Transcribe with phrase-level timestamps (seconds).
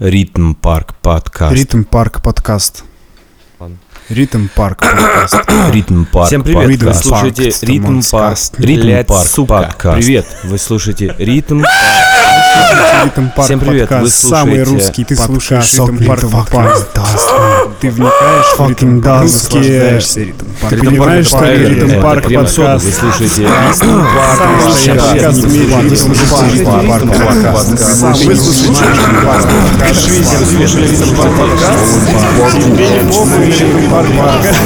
[0.00, 1.52] Ритм Парк подкаст.
[1.56, 2.84] Ритм Парк подкаст.
[3.60, 3.76] Ладно.
[4.08, 5.34] Ритм Парк подкаст.
[5.72, 8.38] Ритм Парк Всем привет, Ритм вы Парк, слушаете Ритм Парк.
[8.58, 9.54] Ритм Парк сука.
[9.54, 9.96] подкаст.
[9.98, 11.62] Привет, вы слушаете Ритм
[13.04, 16.86] Ритм Парк Всем привет, вы Самый слушаете русский Ты слушаешь Ритм Парк Ритм подкаст.
[17.80, 19.22] Ты вникаешь в Ритм Парк, dance.
[19.22, 20.72] наслаждаешься Ритм Парк.
[20.72, 22.84] Ритм Парк Понимаешь, что Ритм Парк подкаст.
[22.84, 24.04] Вы слушаете Самый.
[26.54, 27.78] Ритм Парк.
[27.78, 28.86] Самый Вы слушаете
[30.86, 31.38] Ритм Парк
[33.48, 33.56] подкаст.
[33.56, 34.58] Слушали Ритм Парк подкаст.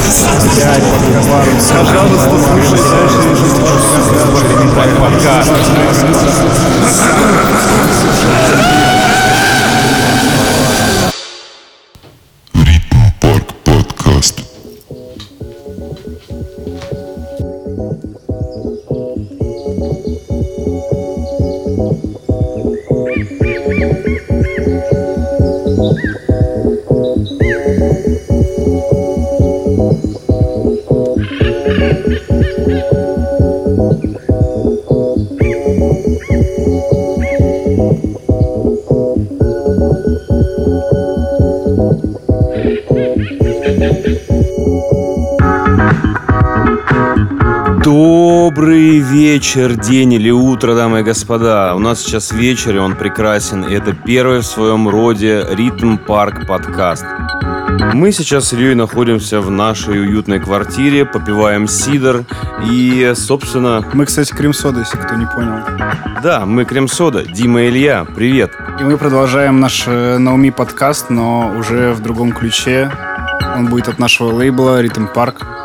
[0.42, 1.52] Тебе не похуй, Ритм Парк подкаст.
[1.52, 1.78] Блядь, подкаст.
[1.78, 2.34] Пожалуйста,
[4.24, 5.52] слушайте Ритм Парк подкаст.
[49.54, 51.74] Вечер, день или утро, дамы и господа.
[51.74, 53.64] У нас сейчас вечер, и он прекрасен.
[53.64, 57.04] И это первый в своем роде Ритм Парк подкаст.
[57.92, 62.24] Мы сейчас с Ильей находимся в нашей уютной квартире, попиваем сидр
[62.64, 65.58] и, собственно, Мы, кстати, крем-сода, если кто не понял.
[66.22, 68.52] да, мы Крем-Сода, Дима и Илья, привет.
[68.80, 72.90] И мы продолжаем наш э, Науми подкаст, но уже в другом ключе.
[73.54, 75.61] Он будет от нашего лейбла Ритм Парк.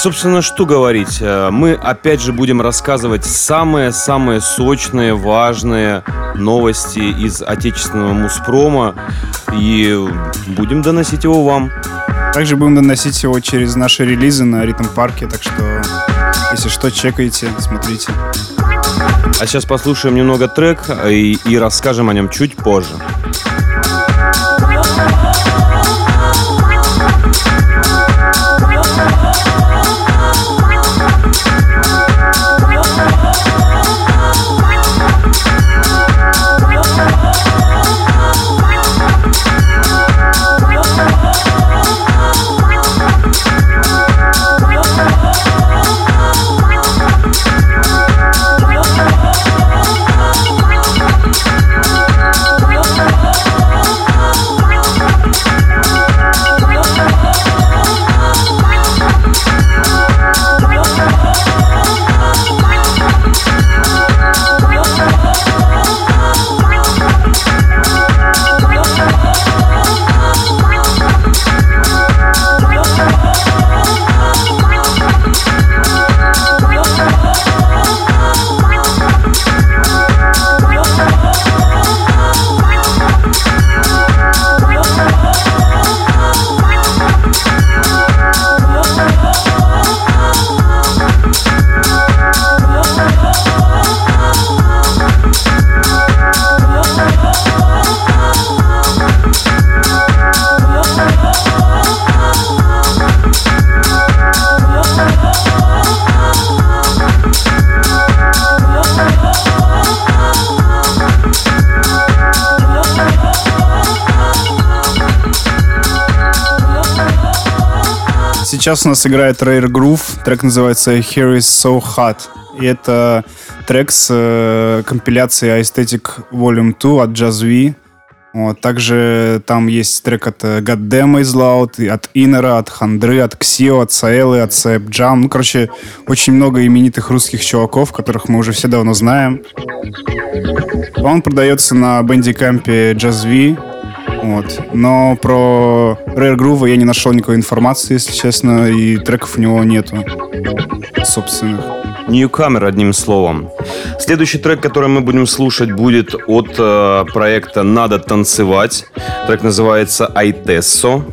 [0.00, 1.18] Собственно, что говорить?
[1.20, 6.02] Э, Мы опять же будем рассказывать самые-самые сочные, важные
[6.34, 8.94] новости из отечественного муспрома
[9.52, 9.94] и
[10.46, 11.70] будем доносить его вам.
[12.32, 15.82] Также будем доносить его через наши релизы на Ритм Парке, так что,
[16.52, 18.10] если что, чекайте, смотрите.
[19.38, 22.94] А сейчас послушаем немного трек э, и, и расскажем о нем чуть позже.
[118.60, 122.18] Сейчас у нас играет Rare Groove, трек называется Here is So Hot.
[122.60, 123.24] И это
[123.66, 127.74] трек с э, компиляции Aesthetic Volume 2 от Jazz V.
[128.34, 133.34] Вот, также там есть трек от э, Goddamn is Loud, от Иннера, от Хандры, от
[133.34, 135.22] Ксио, от Саэлы, от Сэп Джам.
[135.22, 135.70] Ну, короче,
[136.06, 139.42] очень много именитых русских чуваков, которых мы уже все давно знаем.
[140.98, 143.69] Он продается на бендикампе Jazz V.
[144.22, 144.60] Вот.
[144.72, 149.64] Но про Rare Groove я не нашел никакой информации, если честно, и треков у него
[149.64, 150.04] нету
[151.04, 151.64] собственных.
[152.08, 153.50] Ньюкамер, одним словом.
[153.98, 158.86] Следующий трек, который мы будем слушать, будет от э, проекта «Надо танцевать».
[159.26, 161.04] Трек называется «Айтессо».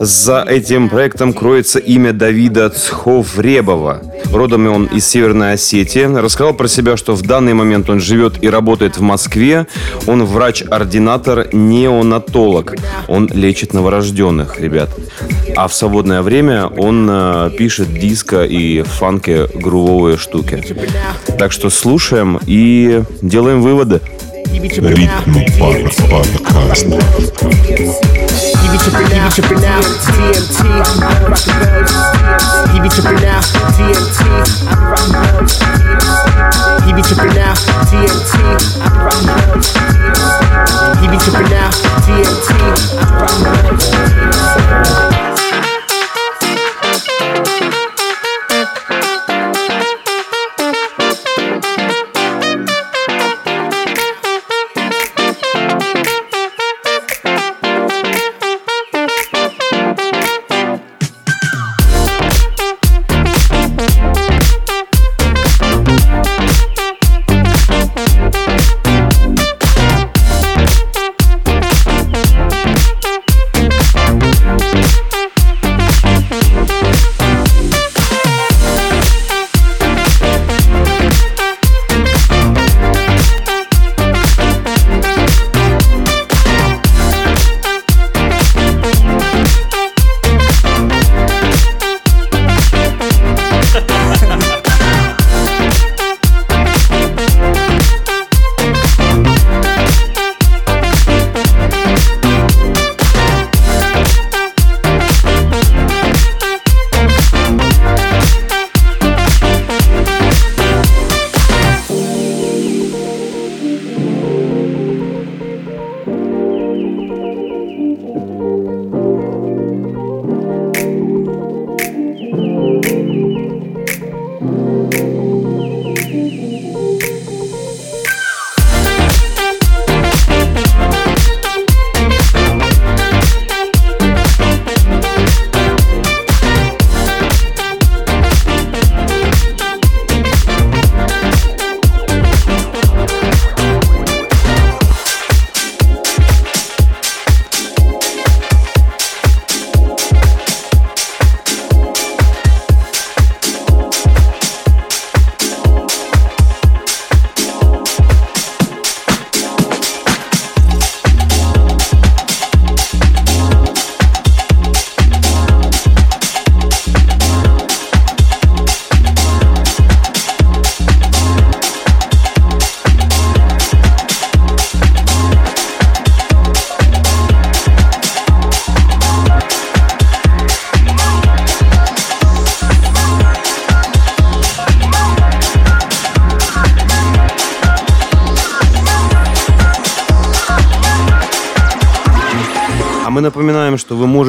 [0.00, 4.02] За этим проектом кроется имя Давида Цховребова.
[4.32, 6.04] Родом он из Северной Осетии.
[6.04, 9.66] Рассказал про себя, что в данный момент он живет и работает в Москве.
[10.06, 12.76] Он врач-ординатор, неонатолог.
[13.08, 14.90] Он лечит новорожденных, ребят.
[15.56, 20.62] А в свободное время он э, пишет диско и фанки грувовые штуки.
[21.38, 24.00] Так что слушаем и делаем выводы.
[24.52, 25.34] Ритм
[26.10, 26.86] Подкаст.
[28.68, 31.96] He be tripping now, tripping now, TMT, I be rockin' those.
[32.70, 34.20] He be tripping now, TMT,
[34.68, 35.56] I be rockin' those.
[36.84, 37.54] He be tripping now,
[37.88, 38.34] TMT,
[38.76, 39.72] I be rockin' those.
[41.00, 41.70] He be tripping now,
[42.04, 42.50] TMT,
[42.92, 43.80] I be rockin'
[44.84, 45.07] those.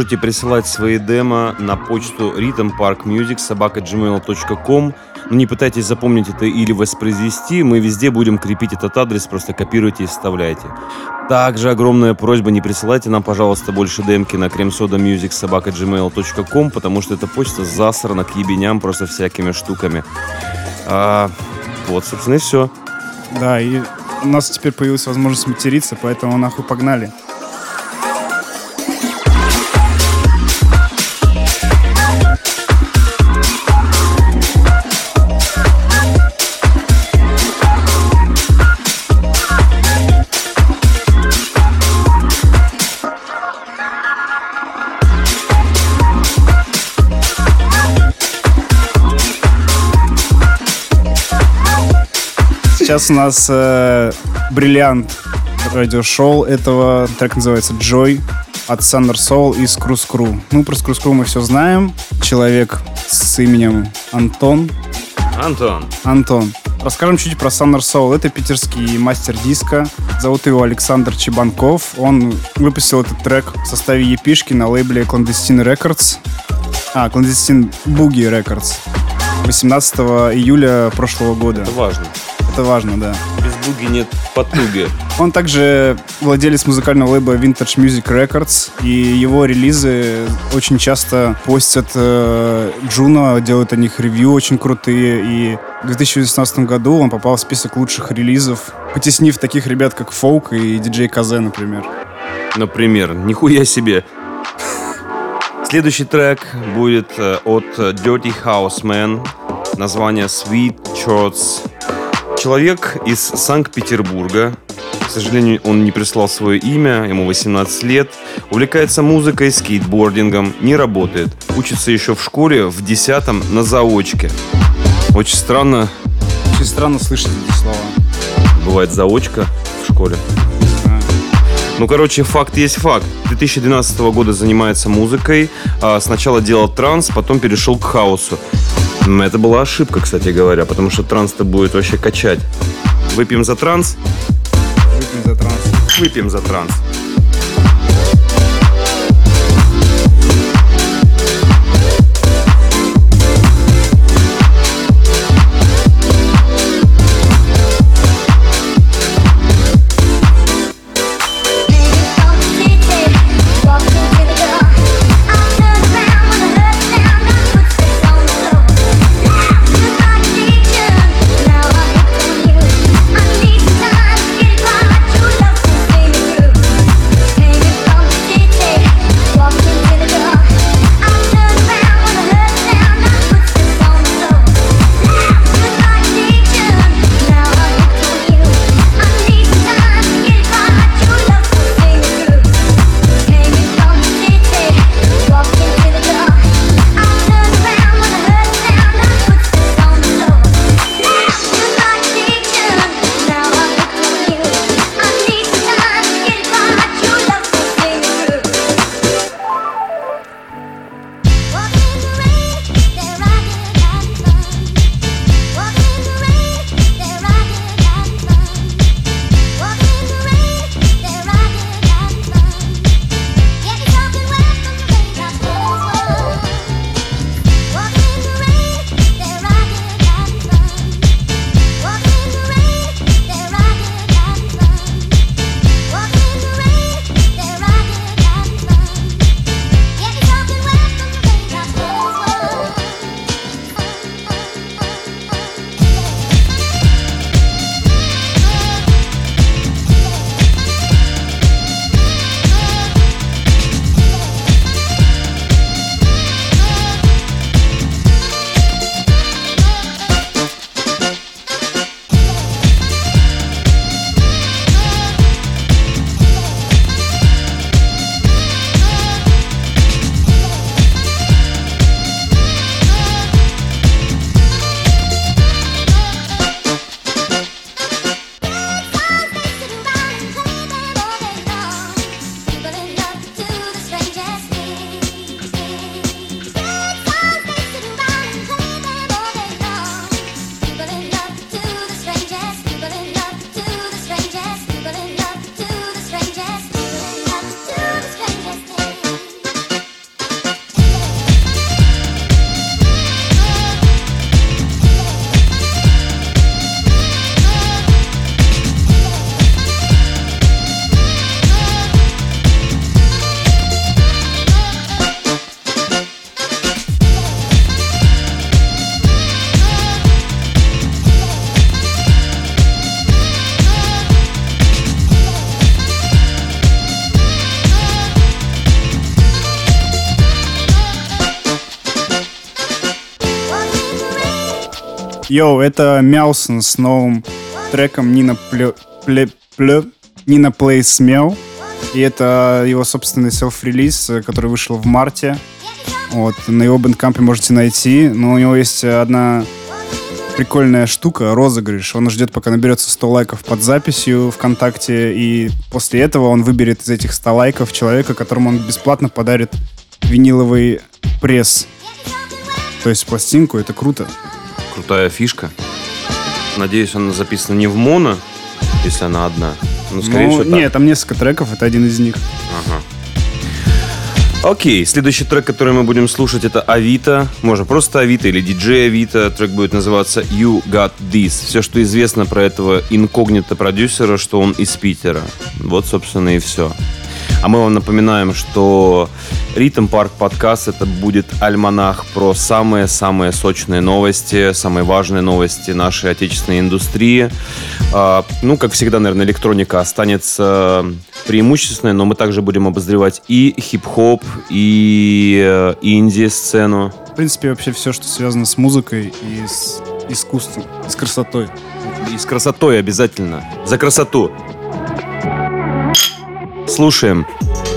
[0.10, 4.94] Можете присылать свои демо на почту rhythmparkmusic.gmail.com
[5.30, 7.62] Но не пытайтесь запомнить это или воспроизвести.
[7.62, 10.64] Мы везде будем крепить этот адрес, просто копируйте и вставляйте.
[11.30, 17.64] Также огромная просьба, не присылайте нам, пожалуйста, больше демки на creamsodamusic.gmail.com потому что эта почта
[17.64, 20.04] засрана к ебеням просто всякими штуками.
[20.88, 21.30] А,
[21.88, 22.72] вот, собственно, и все.
[23.40, 23.80] Да, и
[24.24, 27.12] у нас теперь появилась возможность материться, поэтому нахуй погнали.
[53.00, 54.12] Сейчас у нас э,
[54.52, 55.18] бриллиант
[55.74, 57.08] радиошоу этого.
[57.18, 58.20] Трек называется «Joy»
[58.68, 60.38] от Thunder Soul и Screw Screw.
[60.52, 61.94] Ну, про Screw Screw мы все знаем.
[62.22, 64.70] Человек с именем Антон.
[65.42, 66.52] Антон, Антон.
[66.82, 68.14] Расскажем чуть про Thunder Soul.
[68.14, 69.88] Это питерский мастер диска.
[70.20, 71.94] Зовут его Александр Чебанков.
[71.98, 76.18] Он выпустил этот трек в составе епишки на лейбле Clandestine Records.
[76.94, 78.74] А, Clandestine Boogie Records.
[79.46, 80.00] 18
[80.36, 81.62] июля прошлого года.
[81.62, 82.06] это важно.
[82.60, 83.16] Это важно, да.
[83.38, 84.90] Без буги нет потуги.
[85.20, 92.72] Он также владелец музыкального лейбла Vintage Music Records, и его релизы очень часто постят э,
[92.90, 97.78] Джуно, делают о них ревью очень крутые, и в 2018 году он попал в список
[97.78, 101.86] лучших релизов, потеснив таких ребят, как Фолк и диджей Казе, например.
[102.58, 104.04] Например, нихуя себе.
[105.70, 109.26] Следующий трек будет э, от Dirty Houseman.
[109.78, 111.62] Название Sweet Shots.
[112.40, 114.56] Человек из Санкт-Петербурга.
[115.06, 118.10] К сожалению, он не прислал свое имя, ему 18 лет.
[118.50, 121.28] Увлекается музыкой, скейтбордингом, не работает.
[121.58, 124.32] Учится еще в школе в 10 на заочке.
[125.14, 125.90] Очень странно,
[126.54, 127.76] Очень странно слышать эти слова.
[128.66, 129.46] бывает заочка
[129.84, 130.16] в школе?
[131.78, 133.06] Ну, короче, факт есть факт.
[133.28, 135.50] 2012 года занимается музыкой.
[135.82, 138.38] А, сначала делал транс, потом перешел к хаосу.
[139.08, 142.40] Это была ошибка, кстати говоря, потому что транс-то будет вообще качать.
[143.16, 143.98] Выпьем за транс?
[144.96, 146.00] Выпьем за транс.
[146.00, 146.72] Выпьем за транс.
[335.30, 337.24] Йоу, это Мяусон с новым
[337.72, 338.74] треком Нина Плё...
[339.06, 339.30] Пле...
[339.56, 339.86] Плё...
[340.26, 341.38] Нина Plays Мяу.
[341.94, 345.38] И это его собственный селф-релиз, э, который вышел в марте.
[346.12, 348.10] Вот, на его бэндкампе можете найти.
[348.10, 349.46] Но у него есть одна
[350.36, 351.96] прикольная штука, розыгрыш.
[351.96, 356.90] Он ждет, пока наберется 100 лайков под записью ВКонтакте, и после этого он выберет из
[356.90, 359.54] этих 100 лайков человека, которому он бесплатно подарит
[360.02, 360.82] виниловый
[361.22, 361.68] пресс.
[362.84, 364.08] То есть пластинку, это круто.
[364.74, 365.52] Крутая фишка.
[366.58, 368.18] Надеюсь, она записана не в моно,
[368.84, 369.54] если она одна.
[369.92, 370.54] Ну, скорее Ну, всего, так.
[370.54, 372.16] нет, там несколько треков, это один из них.
[372.66, 372.82] Ага.
[374.42, 377.28] Окей, следующий трек, который мы будем слушать, это Авито.
[377.42, 379.30] Можно просто Авито или диджей Авито.
[379.32, 381.46] Трек будет называться You Got This.
[381.46, 385.22] Все, что известно про этого инкогнито продюсера, что он из Питера.
[385.60, 386.72] Вот, собственно, и все.
[387.42, 389.10] А мы вам напоминаем, что
[389.56, 396.60] Ритм Парк подкаст это будет альманах про самые-самые сочные новости, самые важные новости нашей отечественной
[396.60, 397.30] индустрии.
[397.94, 400.86] А, ну, как всегда, наверное, электроника останется
[401.28, 406.94] преимущественной, но мы также будем обозревать и хип-хоп, и э, инди-сцену.
[407.12, 411.48] В принципе, вообще все, что связано с музыкой и с искусством, с красотой.
[412.14, 413.44] И с красотой обязательно.
[413.66, 414.32] За красоту.
[416.70, 417.26] Слушаем.
[417.42, 417.69] Thank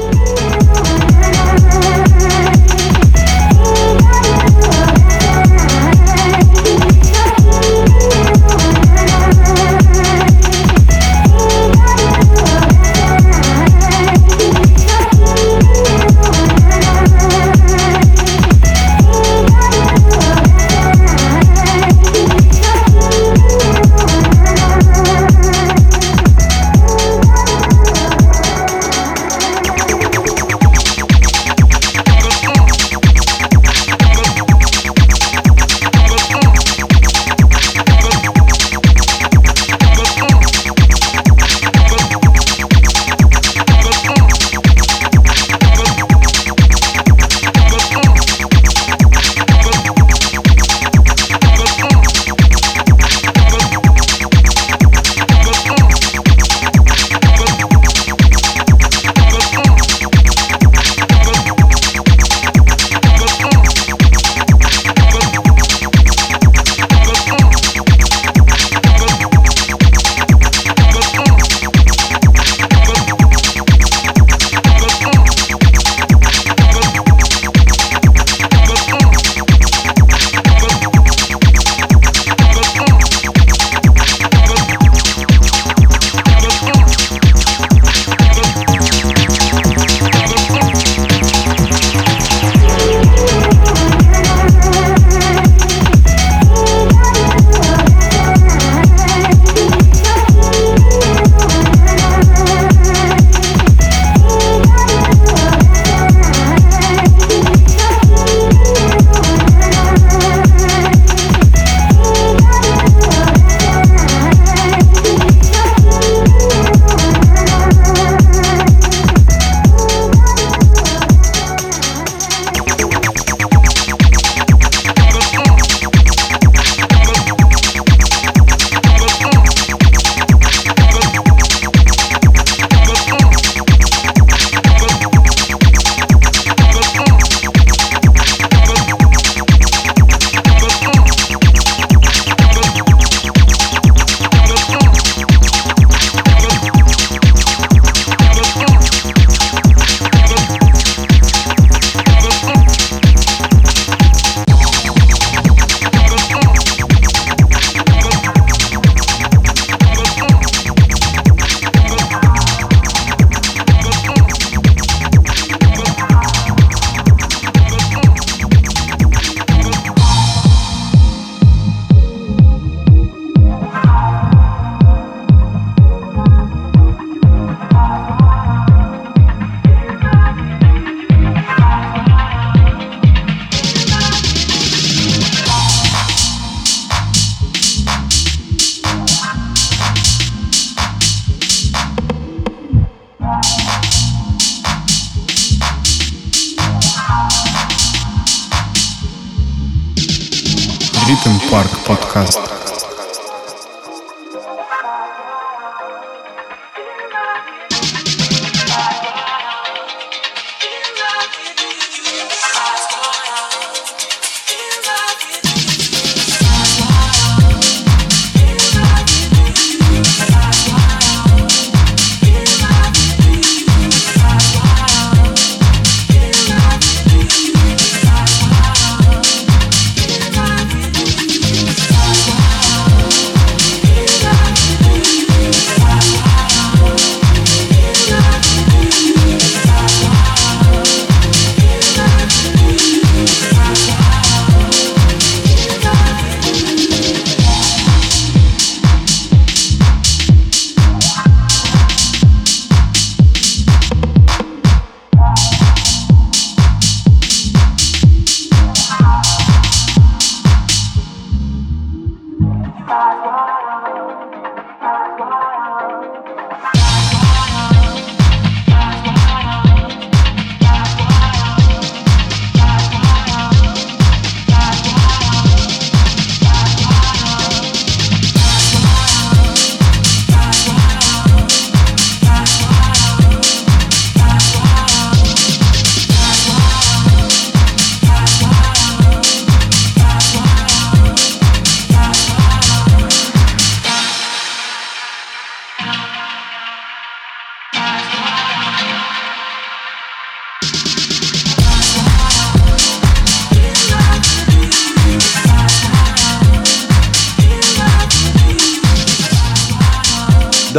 [201.13, 202.52] Ритм Парк подкаст.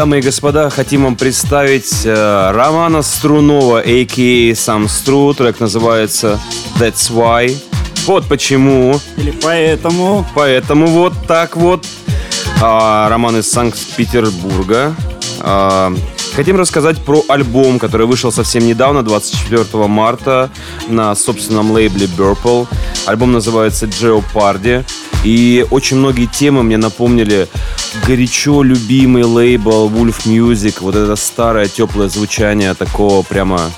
[0.04, 4.54] Дамы и господа, хотим вам представить э, Романа Струнова, а.к.а.
[4.54, 5.34] сам Стру.
[5.34, 6.42] Трек называется
[6.78, 7.58] That's Why.
[8.06, 9.00] Вот почему.
[9.16, 10.26] Или поэтому...
[10.36, 11.86] Поэтому вот так вот.
[12.62, 14.94] А, Роман из Санкт-Петербурга.
[15.40, 15.96] А,
[16.36, 20.50] хотим рассказать про альбом, который вышел совсем недавно, 24 марта,
[20.90, 22.68] на собственном лейбле Burple.
[23.06, 24.84] Альбом называется Jeopardy.
[25.24, 27.48] И очень многие темы мне напомнили
[28.08, 30.78] горячо любимый лейбл Wolf Music.
[30.82, 33.72] Вот это старое теплое звучание такого прямо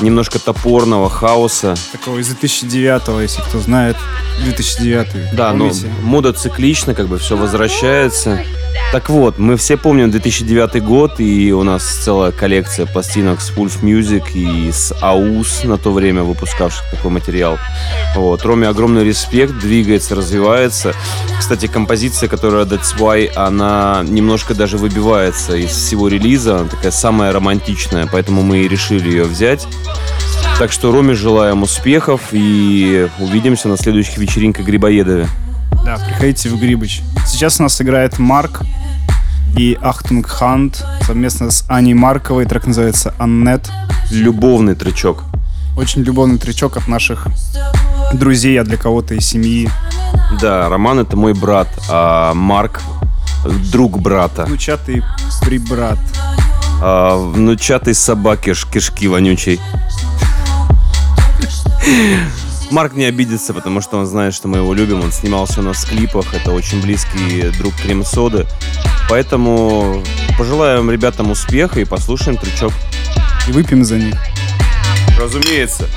[0.00, 1.74] немножко топорного хаоса.
[1.92, 3.96] Такого из 2009 если кто знает.
[4.44, 5.86] 2009 Да, но помните?
[6.02, 8.44] мода циклична, как бы все возвращается.
[8.92, 13.82] Так вот, мы все помним 2009 год, и у нас целая коллекция пластинок с Wolf
[13.82, 17.56] Music и с AUS на то время выпускавших такой материал.
[18.16, 18.42] Вот.
[18.42, 20.92] Роме огромный респект, двигается, развивается.
[21.38, 27.32] Кстати, композиция, которая That's Why, она немножко даже выбивается из всего релиза, она такая самая
[27.32, 29.68] романтичная, поэтому мы и решили ее взять.
[30.58, 35.28] Так что Роме желаем успехов и увидимся на следующих вечеринках Грибоедове.
[35.84, 37.02] Да, приходите в Грибыч.
[37.26, 38.62] Сейчас у нас играет Марк
[39.56, 42.44] и Ахтунг Хант совместно с Аней Марковой.
[42.44, 43.70] Трек называется «Аннет».
[44.10, 45.24] Любовный тречок.
[45.76, 47.26] Очень любовный тречок от наших
[48.14, 49.68] друзей, а для кого-то и семьи.
[50.40, 52.80] Да, Роман это мой брат, а Марк
[53.72, 54.44] друг брата.
[54.44, 55.02] Внучатый
[55.42, 55.98] прибрат.
[56.82, 59.60] А, внучатый собаки кишки вонючей.
[62.70, 65.00] Марк не обидится, потому что он знает, что мы его любим.
[65.00, 66.34] Он снимался у нас в клипах.
[66.34, 68.46] Это очень близкий друг крем-соды.
[69.08, 70.02] Поэтому
[70.38, 72.72] пожелаем ребятам успеха и послушаем трючок.
[73.48, 74.14] И выпьем за них.
[75.18, 75.88] Разумеется.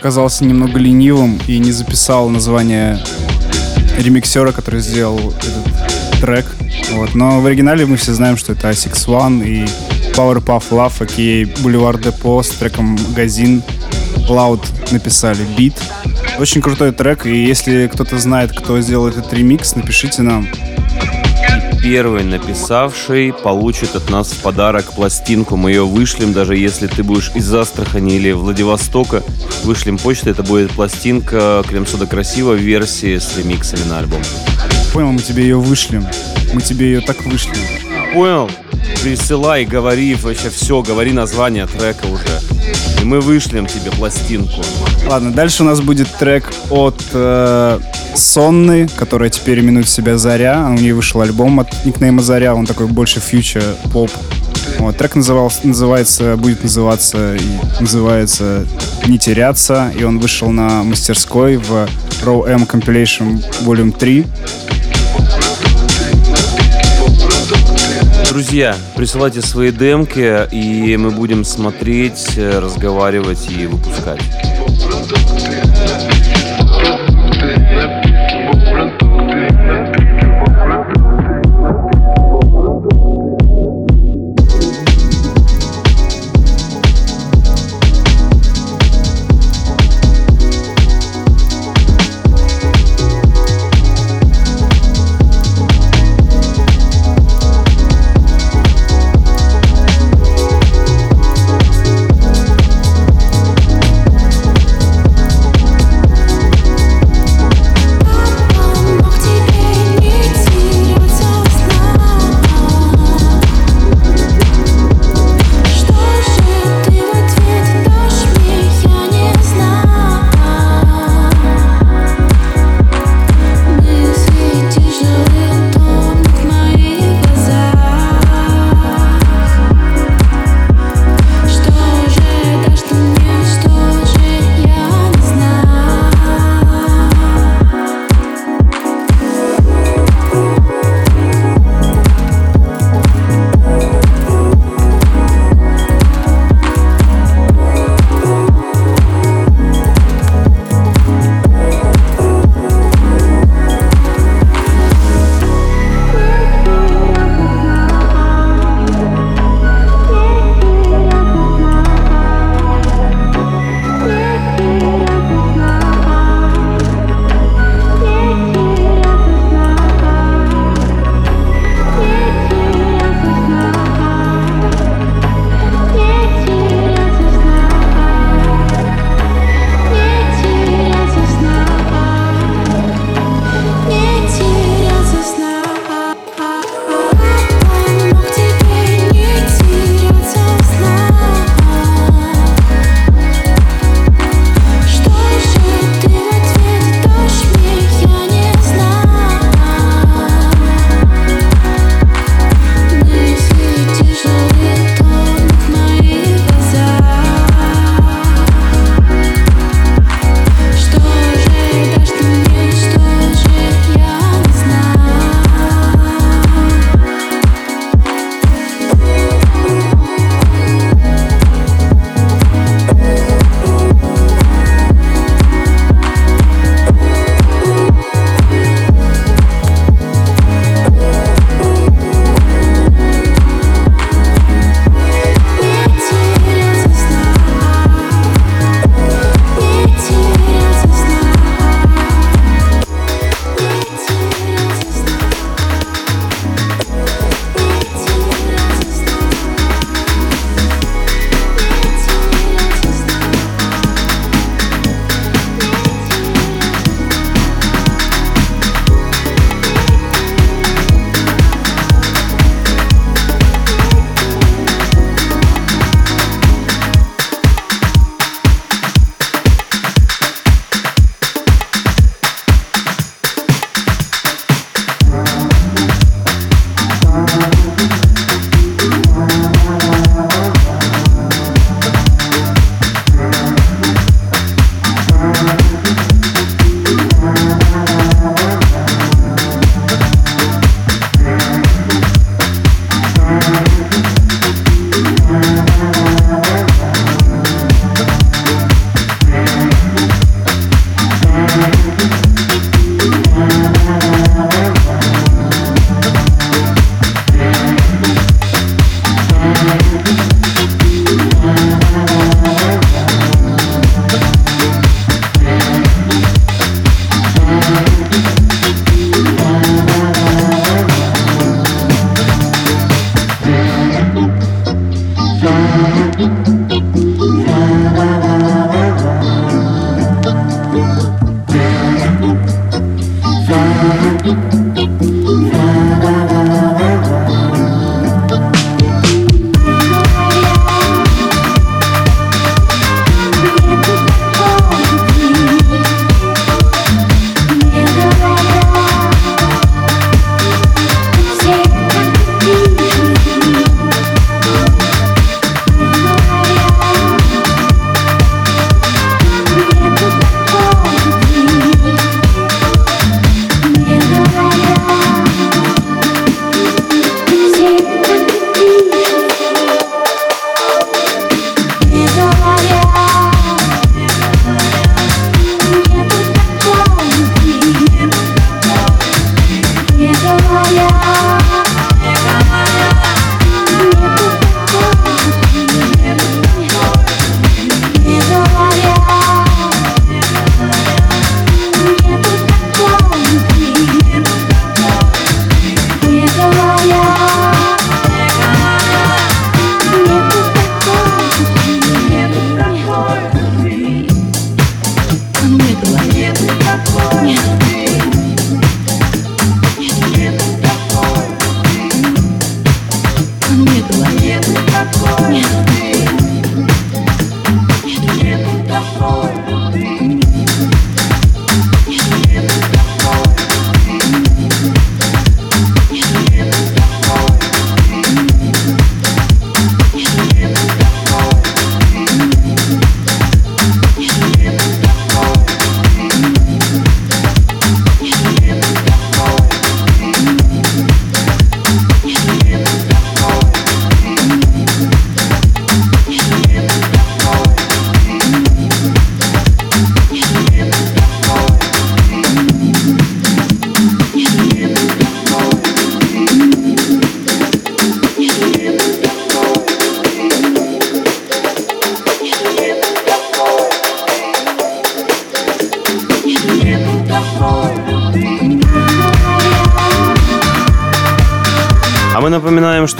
[0.00, 2.98] Оказался немного ленивым и не записал название
[3.98, 6.46] ремиксера, который сделал этот трек.
[6.92, 7.14] Вот.
[7.14, 9.66] Но в оригинале мы все знаем, что это Asics One и
[10.14, 11.60] Powerpuff Love, а.к.а.
[11.62, 13.62] Boulevard Depot с треком Магазин
[14.26, 15.74] Loud написали бит.
[16.38, 20.48] Очень крутой трек, и если кто-то знает, кто сделал этот ремикс, напишите нам.
[21.82, 25.56] Первый написавший получит от нас в подарок пластинку.
[25.56, 29.22] Мы ее вышлем, даже если ты будешь из Астрахани или Владивостока.
[29.64, 34.22] Вышлем почту, это будет пластинка Крем Сода Красиво в версии с ремиксами на альбом.
[34.92, 36.06] Понял, мы тебе ее вышлем.
[36.52, 37.56] Мы тебе ее так вышлем.
[38.12, 38.50] Понял?
[39.02, 42.40] Присылай, говори вообще все, говори название трека уже.
[43.00, 44.62] И мы вышлем тебе пластинку.
[45.06, 47.80] Ладно, дальше у нас будет трек от э,
[48.14, 50.66] Сонны, которая теперь именует себя Заря.
[50.68, 54.10] У нее вышел альбом от никнейма Заря, он такой больше фьючер поп.
[54.78, 58.66] Вот, трек назывался, называется, будет называться и называется
[59.06, 61.88] «Не теряться», и он вышел на мастерской в
[62.24, 64.26] Raw M Compilation Volume 3.
[68.30, 74.20] Друзья, присылайте свои демки, и мы будем смотреть, э, разговаривать и выпускать.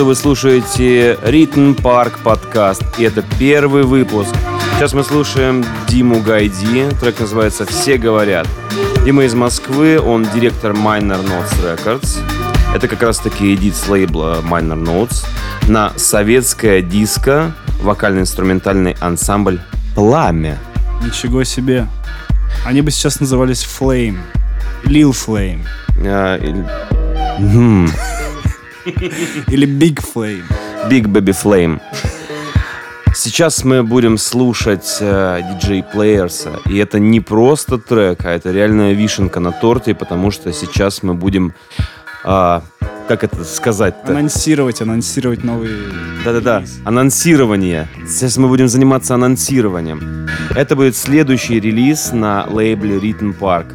[0.01, 2.83] Что вы слушаете Ритм Парк подкаст.
[2.97, 4.35] И это первый выпуск.
[4.75, 6.89] Сейчас мы слушаем Диму Гайди.
[6.99, 8.49] Трек называется «Все говорят».
[9.05, 12.17] Дима из Москвы, он директор Minor Notes Records.
[12.75, 15.27] Это как раз таки эдит с лейбла Minor Notes
[15.69, 19.61] на советское диско вокально-инструментальный ансамбль
[19.95, 20.57] «Пламя».
[21.05, 21.87] Ничего себе.
[22.65, 24.17] Они бы сейчас назывались Flame.
[24.85, 25.67] Lil Flame.
[26.07, 26.39] А,
[27.39, 27.91] Мгм.
[29.49, 30.45] Или Big Flame.
[30.89, 31.81] Big Baby Flame.
[33.15, 36.61] Сейчас мы будем слушать э, диджей Плеерса.
[36.67, 41.15] И это не просто трек, а это реальная вишенка на торте, потому что сейчас мы
[41.15, 41.53] будем...
[42.25, 42.63] а,
[43.09, 44.13] как это сказать-то?
[44.13, 45.71] Анонсировать, анонсировать новый...
[46.25, 47.89] Да-да-да, анонсирование.
[48.07, 50.29] Сейчас мы будем заниматься анонсированием.
[50.55, 53.67] Это будет следующий релиз на лейбле Rhythm Park.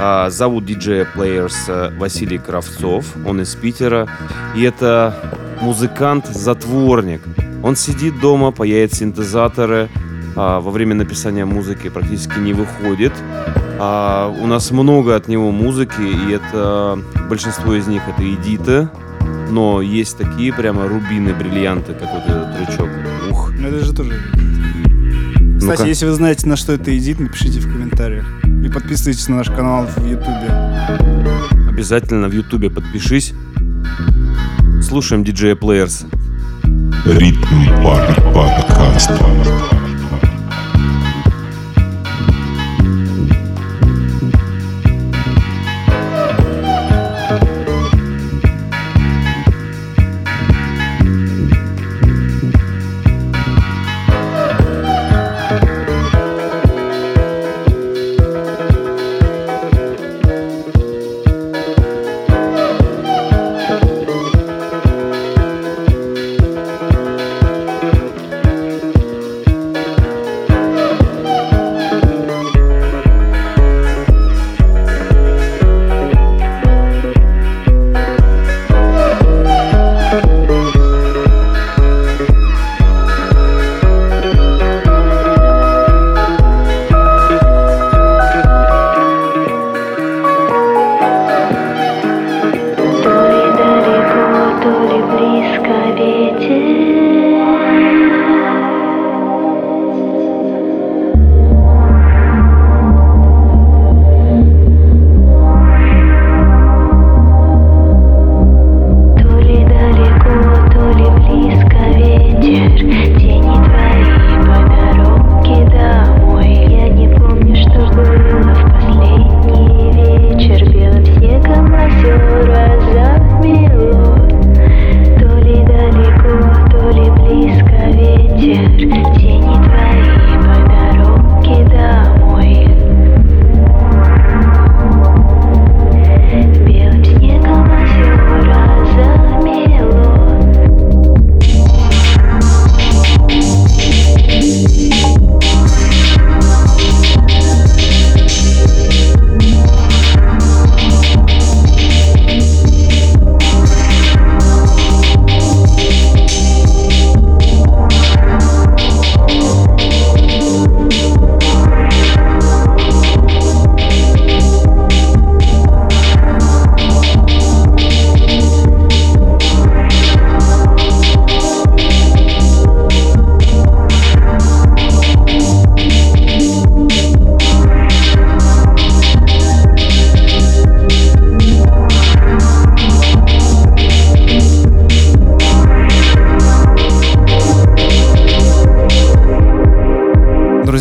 [0.00, 4.08] А, зовут диджея Players э, Василий Кравцов, он из Питера.
[4.56, 5.14] И это
[5.60, 7.20] музыкант-затворник.
[7.62, 9.88] Он сидит дома, паяет синтезаторы,
[10.34, 13.12] а, во время написания музыки практически не выходит.
[13.78, 18.88] А, у нас много от него музыки, и это большинство из них это эдиты,
[19.50, 22.88] но есть такие прямо рубины, бриллианты, как вот этот трючок.
[23.30, 24.20] Ух, Ну это же тоже...
[25.58, 28.26] Кстати, если вы знаете, на что это едит, напишите в комментариях.
[28.64, 30.50] И подписывайтесь на наш канал в Ютубе.
[31.68, 33.32] обязательно в Ютубе подпишись.
[34.82, 36.06] Слушаем диджея Плеерса.
[37.04, 37.82] Ритм
[38.34, 39.10] подкаст.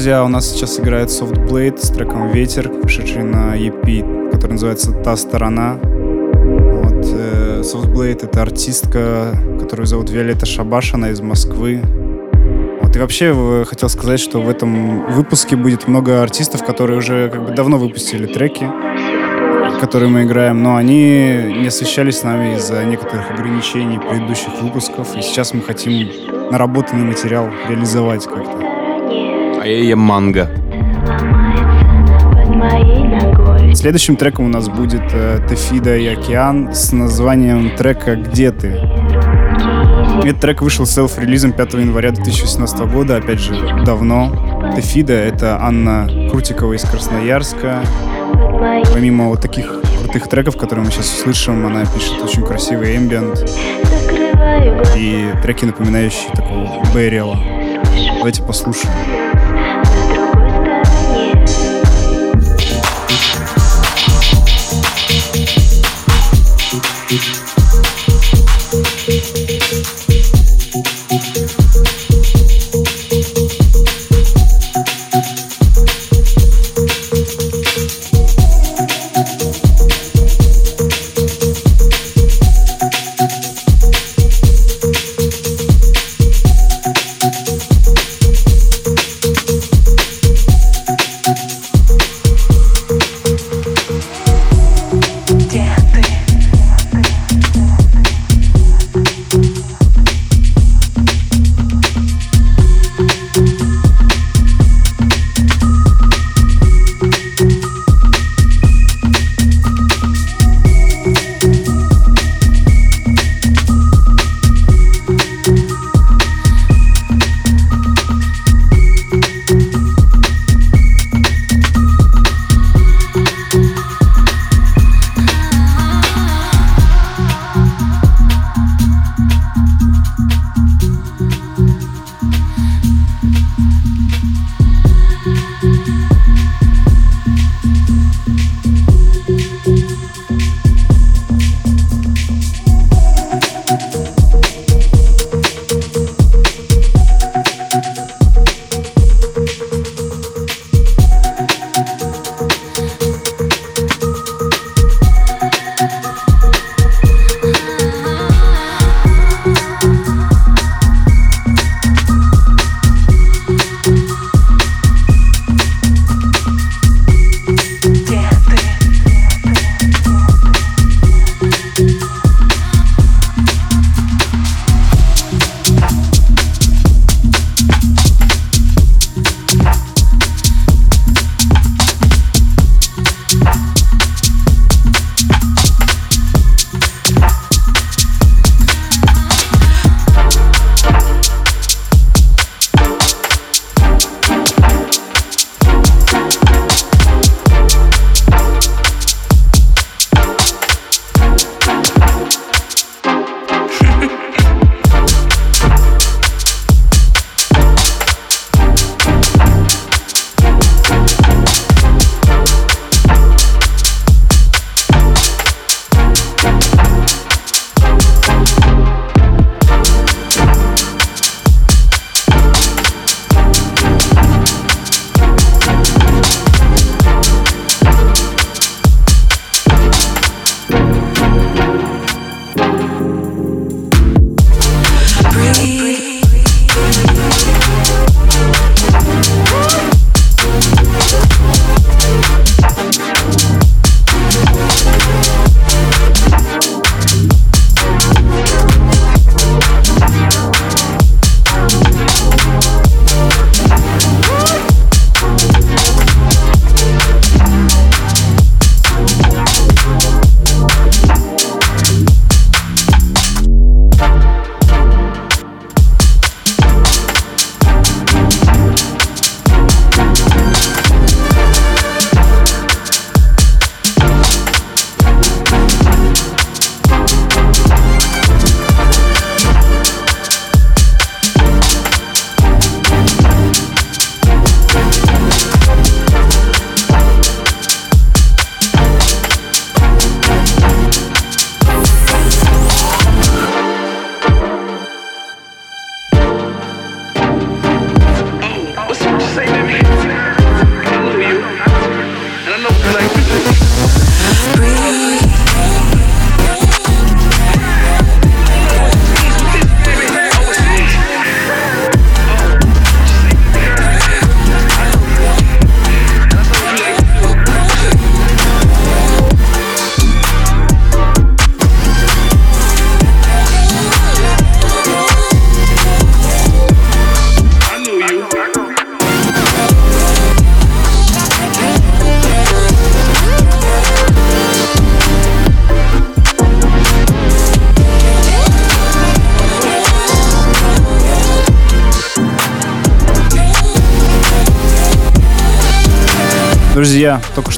[0.02, 4.94] Друзья, у нас сейчас играет Soft Blade с треком «Ветер», пришедший на EP, который называется
[4.94, 5.78] «Та сторона».
[5.84, 11.84] Вот, э, Soft Blade— это артистка, которую зовут Виолетта Шабаш, она из Москвы.
[12.82, 17.46] Вот, и вообще хотел сказать, что в этом выпуске будет много артистов, которые уже как
[17.46, 18.68] бы давно выпустили треки,
[19.80, 25.22] которые мы играем, но они не освещались с нами из-за некоторых ограничений предыдущих выпусков, и
[25.22, 26.10] сейчас мы хотим
[26.50, 28.71] наработанный материал реализовать как-то.
[29.64, 30.50] Я ем манго.
[33.76, 38.80] Следующим треком у нас будет э, Тефида и Океан с названием трека «Где ты?».
[40.24, 43.54] Этот трек вышел селф-релизом 5 января 2018 года, опять же,
[43.86, 44.74] давно.
[44.76, 47.82] Тефида— это Анна Крутикова из Красноярска.
[48.94, 53.48] Помимо вот таких крутых треков, которые мы сейчас услышим, она пишет очень красивый эмбиент
[54.98, 57.38] и треки, напоминающие такого Бэриэла.
[58.18, 59.21] Давайте послушаем.
[67.12, 67.41] Peace.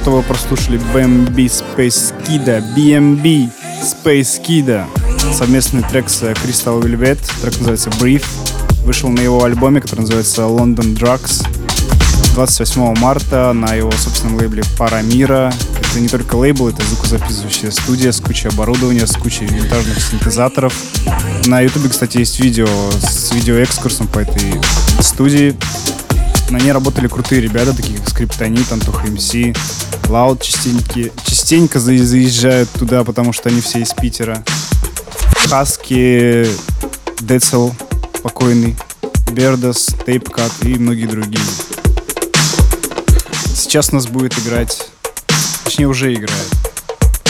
[0.04, 3.50] Что вы прослушали BMB Space Kida, BMB
[3.82, 4.86] Space Kida,
[5.34, 8.26] совместный трек с Crystal Velvet, трек называется Brief,
[8.84, 11.48] вышел на его альбоме, который называется London Drugs,
[12.34, 15.54] 28 марта на его собственном лейбле Парамира.
[15.80, 20.76] Это не только лейбл, это звукозаписывающая студия с кучей оборудования, с кучей винтажных синтезаторов.
[21.46, 22.68] На ютубе, кстати, есть видео
[23.00, 24.60] с видеоэкскурсом по этой
[25.00, 25.56] студии.
[26.50, 29.34] На ней работали крутые ребята, такие как Скриптонит, Антоха МС,
[30.10, 34.44] Лаут частенько, частенько за- заезжают туда, потому что они все из Питера.
[35.50, 36.48] Хаски,
[37.22, 37.72] Децл,
[38.22, 38.76] покойный,
[39.32, 41.44] Бердас, Тейпкат и многие другие.
[43.56, 44.88] Сейчас нас будет играть,
[45.64, 46.52] точнее уже играет.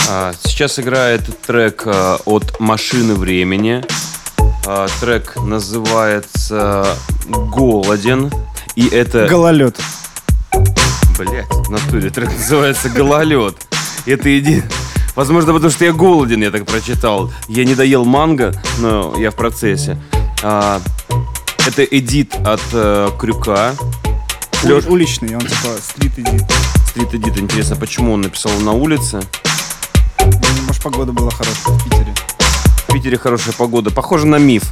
[0.09, 3.83] А, Сейчас играет трек а, от «Машины времени».
[4.65, 6.95] А, Трек называется
[7.27, 8.31] «Голоден».
[8.75, 9.27] И это...
[9.27, 9.79] Гололед.
[11.29, 13.55] Блять, в натуре трек называется «Гололед».
[14.05, 14.63] Это иди...
[15.15, 17.31] Возможно, потому что я голоден, я так прочитал.
[17.47, 20.01] Я не доел манго, но я в процессе.
[20.41, 20.81] А,
[21.67, 23.75] это эдит от э, Крюка.
[24.63, 26.43] Ули- уличный, он типа стрит идит.
[26.89, 27.37] Стрит эдит.
[27.37, 29.21] Интересно, почему он написал на улице?
[30.65, 32.13] Может, погода была хорошая в Питере.
[32.87, 33.91] В Питере хорошая погода.
[33.91, 34.63] Похоже на миф.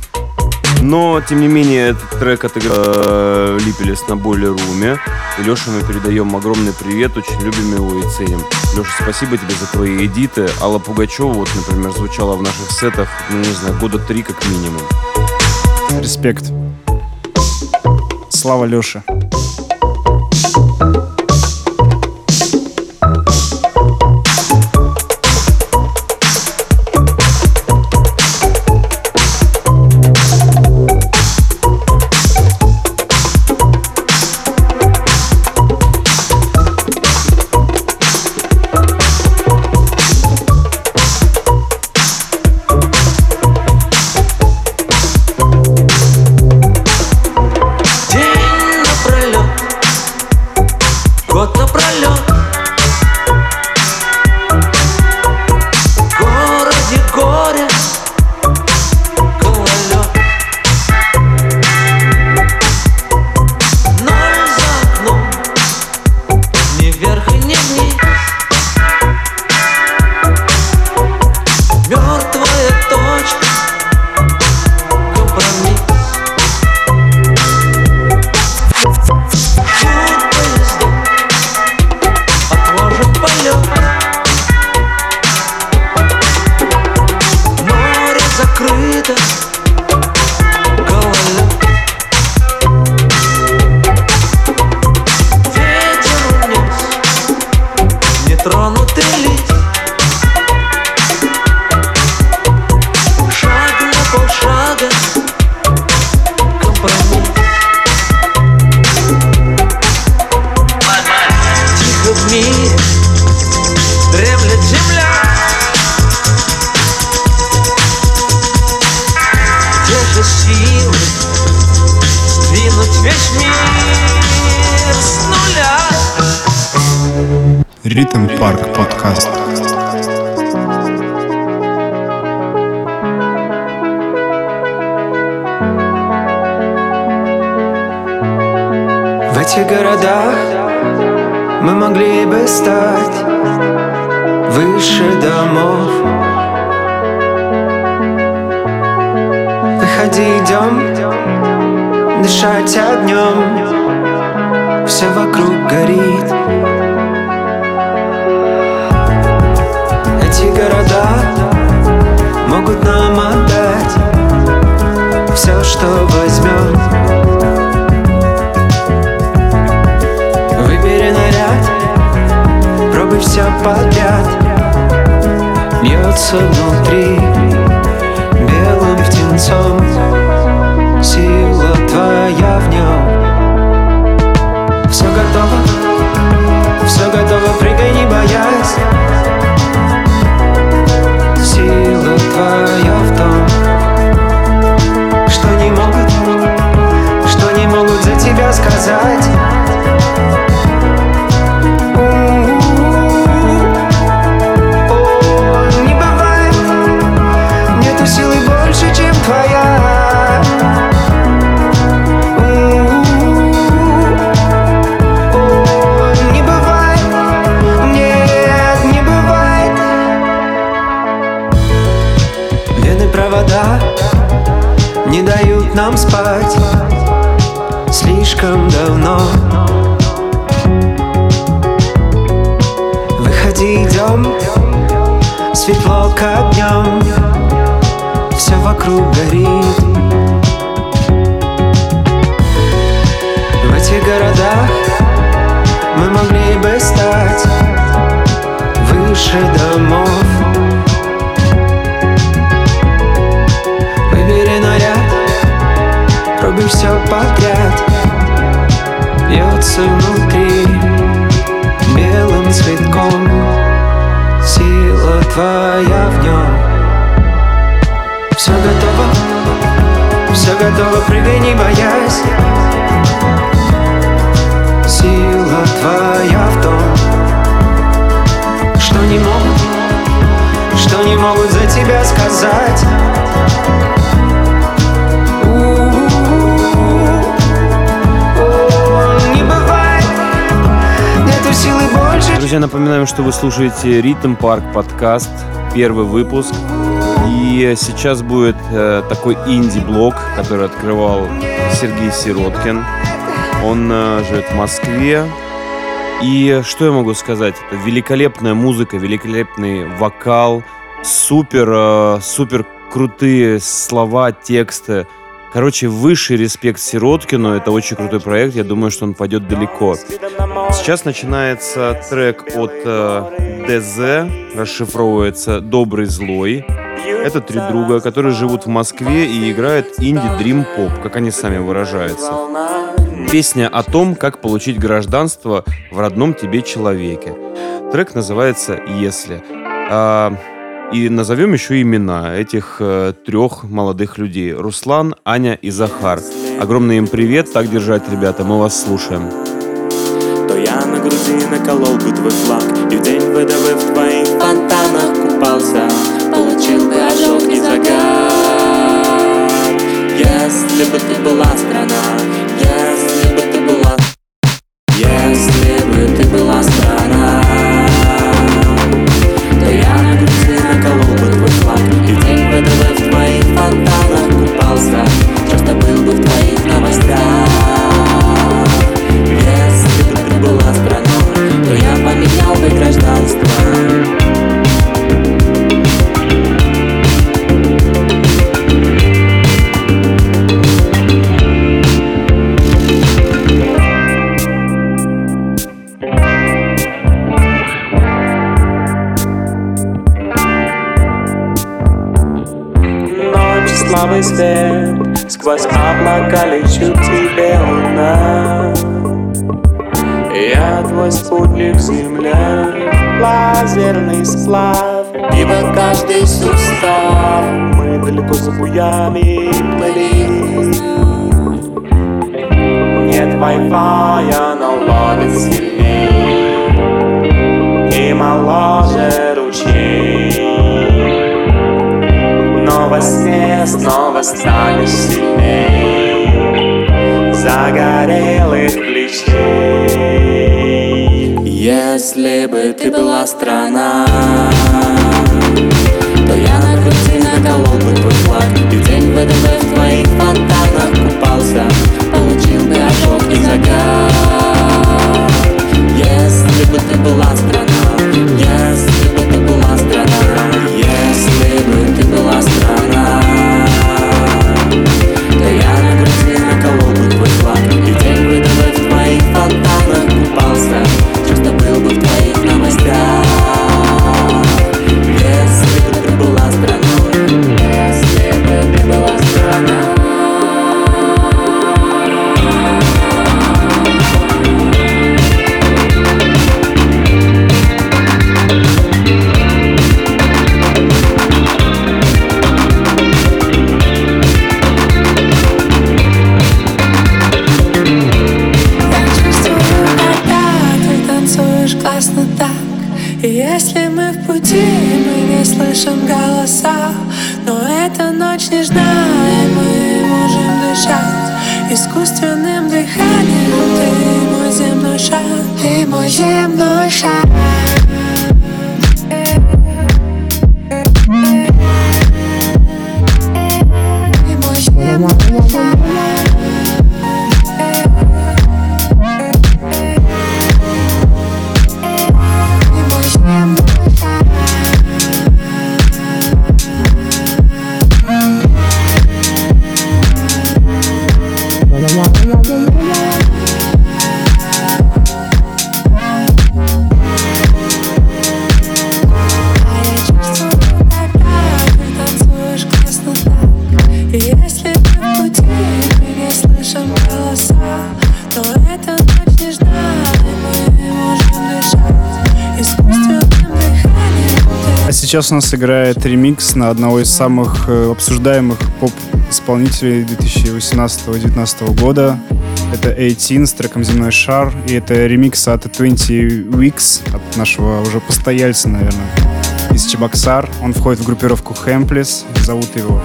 [0.81, 4.97] Но, тем не менее, этот трек отыграл э, Липелес на Бойлер Руме.
[5.37, 8.41] И Леше мы передаем огромный привет, очень любим его и ценим.
[8.75, 10.49] Леша, спасибо тебе за твои эдиты.
[10.59, 14.81] Алла Пугачева, вот, например, звучала в наших сетах, ну, не знаю, года три как минимум.
[15.99, 16.45] Респект.
[18.29, 19.03] Слава Леше.
[127.93, 129.27] Ритм Парк подкаст.
[139.27, 140.37] В этих городах
[141.63, 143.25] мы могли бы стать
[144.51, 145.91] выше домов.
[149.81, 150.79] Выходи, идем,
[152.23, 156.70] дышать огнем, все вокруг горит.
[162.71, 163.93] Могут нам отдать
[165.35, 166.79] все, что возьмем.
[170.65, 174.27] Выбери наряд, пробуй все подряд
[175.81, 177.19] Льется внутри
[178.47, 180.20] белым птенцом
[225.71, 226.57] мешает нам спать
[227.91, 229.19] Слишком давно.
[233.19, 234.33] Выходи, идем
[235.53, 237.01] Светло, как днем
[238.37, 239.79] Все вокруг горит.
[243.63, 244.69] В этих городах
[245.97, 247.43] Мы могли бы стать
[248.89, 250.50] Выше домов.
[256.71, 257.83] Все подряд.
[259.29, 260.67] Бьется внутри
[261.95, 263.29] Белым цветком
[264.45, 266.47] Сила твоя в нем
[268.35, 269.05] Все готово
[270.33, 272.21] Все готово, прыгай, не боясь.
[274.87, 276.81] Сила твоя в том
[278.79, 279.61] Что не могут
[280.77, 282.85] Что не могут за тебя сказать
[292.51, 295.31] Друзья, напоминаем, что вы слушаете Ритм Парк подкаст,
[295.73, 296.53] первый выпуск.
[297.29, 301.29] И сейчас будет э, такой инди-блог, который открывал
[301.73, 302.83] Сергей Сироткин.
[303.63, 305.25] Он э, живет в Москве.
[306.21, 307.55] И что я могу сказать?
[307.69, 310.61] Это великолепная музыка, великолепный вокал,
[311.05, 315.07] супер, э, супер крутые слова, тексты.
[315.53, 317.53] Короче, высший респект Сироткину.
[317.53, 318.55] Это очень крутой проект.
[318.55, 319.95] Я думаю, что он пойдет далеко.
[320.71, 326.65] Сейчас начинается трек от э, ДЗ, расшифровывается «Добрый злой».
[327.05, 332.33] Это три друга, которые живут в Москве и играют инди-дрим-поп, как они сами выражаются.
[333.29, 337.35] Песня о том, как получить гражданство в родном тебе человеке.
[337.91, 339.43] Трек называется «Если».
[339.93, 340.33] А,
[340.93, 344.53] и назовем еще имена этих э, трех молодых людей.
[344.53, 346.19] Руслан, Аня и Захар.
[346.59, 347.51] Огромный им привет.
[347.53, 348.43] Так держать, ребята.
[348.43, 349.29] Мы вас слушаем.
[350.47, 355.15] То я на груди наколол бы твой флаг И в день ВДВ в твоих фонтанах
[355.21, 355.87] купался
[356.29, 358.31] Получил бы ожог и загар
[360.17, 361.45] Если бы ты была
[508.51, 508.83] нежна,
[509.55, 513.51] мы можем дышать Искусственным дыханием.
[513.77, 515.21] Ты мой земной шаг,
[515.61, 517.25] ты мой земной шаг
[565.11, 572.17] Сейчас у нас играет ремикс на одного из самых э, обсуждаемых поп-исполнителей 2018-2019 года.
[572.73, 577.99] Это 18 с треком «Земной шар», и это ремикс от 20 Weeks, от нашего уже
[577.99, 579.09] постояльца, наверное,
[579.71, 580.49] из Чебоксар.
[580.63, 583.03] Он входит в группировку Хэмплес, зовут его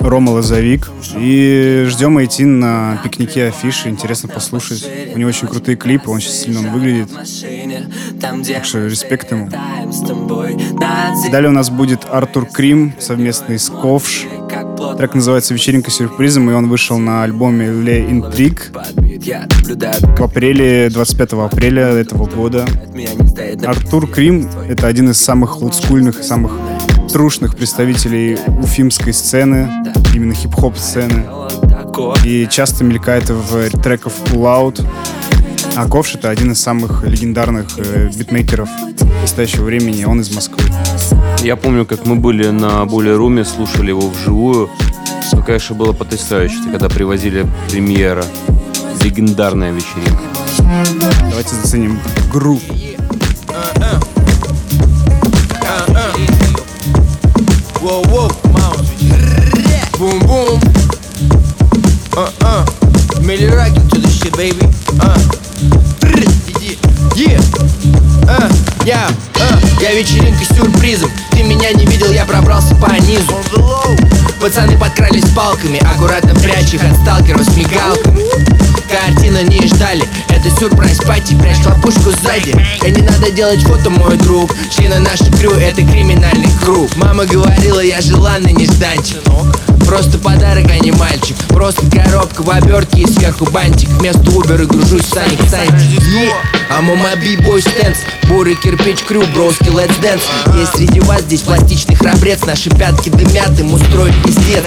[0.00, 0.90] Рома Лозовик.
[1.16, 3.88] И ждем идти на пикнике афиши.
[3.88, 4.86] Интересно послушать.
[5.14, 7.08] У него очень крутые клипы, он сейчас сильно выглядит.
[8.46, 9.48] Так что респект ему.
[11.30, 14.26] Далее у нас будет Артур Крим совместный с Ковш.
[14.98, 18.72] Трек называется «Вечеринка сюрпризом», и он вышел на альбоме «Le Intrigue»
[20.16, 22.66] в апреле, 25 апреля этого года.
[23.64, 26.52] Артур Крим— это один из самых олдскульных, самых
[27.12, 29.70] трушных представителей уфимской сцены,
[30.14, 31.24] именно хип-хоп сцены.
[32.24, 34.84] И часто мелькает в треках Pull Out.
[35.78, 38.70] А Ковш это один из самых легендарных э, битмейкеров
[39.20, 40.04] настоящего времени.
[40.04, 40.64] Он из Москвы.
[41.42, 44.70] Я помню, как мы были на Более Руме, слушали его вживую.
[45.34, 48.24] Ну, конечно, было потрясающе, когда привозили премьера.
[49.02, 50.22] Легендарная вечеринка.
[51.28, 52.00] Давайте заценим
[52.32, 52.62] групп.
[57.82, 58.28] Whoa, whoa,
[59.98, 60.60] boom, boom.
[62.16, 62.66] Uh, uh.
[63.22, 64.85] Millie rockin' to the shit, baby.
[69.86, 71.12] Я вечеринка сюрпризом.
[71.30, 73.38] Ты меня не видел, я пробрался по низу.
[74.40, 78.25] Пацаны подкрались палками Аккуратно прячь их от сталкеров с мигалками
[78.90, 82.56] Картина не ждали Это сюрприз пати, прячь хлопушку сзади.
[82.84, 84.50] И не надо делать фото, мой друг.
[84.74, 86.94] Члены нашей крю, это криминальный круг.
[86.96, 89.18] Мама говорила, я желанный нежданчик
[89.86, 91.36] Просто подарок, а не мальчик.
[91.48, 93.88] Просто коробка в обертке и сверху бантик.
[93.90, 96.02] Вместо Uber гружусь в Саник Санчик
[96.70, 100.22] А мама бибой стенс Бурый кирпич крю, броски, let's dance.
[100.58, 102.44] Есть среди вас здесь пластичный храбрец.
[102.44, 104.64] Наши пятки дымят, им устроить пиздец.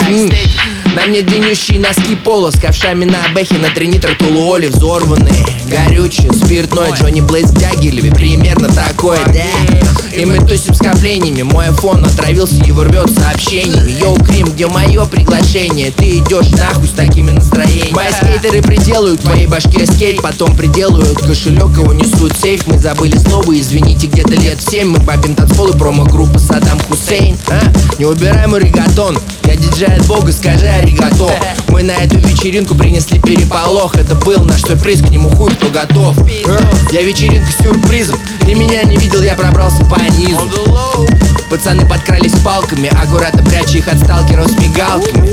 [0.96, 5.46] На мне длиннющие носки пола С ковшами на бэхе, на три нитро Тулуоли взорванные.
[5.68, 11.44] Горючее, спиртное, Джонни с Дягилеве Примерно такое, да И мы тусим скоплениями.
[11.44, 15.92] Мой iPhone отравился, его рвет сообщениями Йоу, Крим, где мое приглашение?
[15.92, 17.94] Ты идешь нахуй с такими настроениями.
[17.94, 21.20] Мои скейтеры приделают твоей башке скейт Потом приделают.
[21.20, 22.68] Кошелек, его несут сейф.
[22.68, 24.90] Мы забыли слово, извините, где-то лет в семь.
[24.90, 27.60] Мы бабим танцпол и промо-группа Саддам Хусейн а?
[27.98, 31.30] Не убирай мой регатон Я диджей от бога, скажи аригато.
[31.68, 33.96] Мы на эту вечеринку принесли переполох.
[33.96, 36.18] Это был наш сюрприз, к нему хуй кто готов.
[36.48, 36.60] А?
[36.92, 38.20] Я вечеринка с сюрпризом.
[38.42, 41.08] Ты меня не видел, я пробрался по низу
[41.50, 45.32] Пацаны подкрались палками Аккуратно пряча их от сталкеров с мигалками.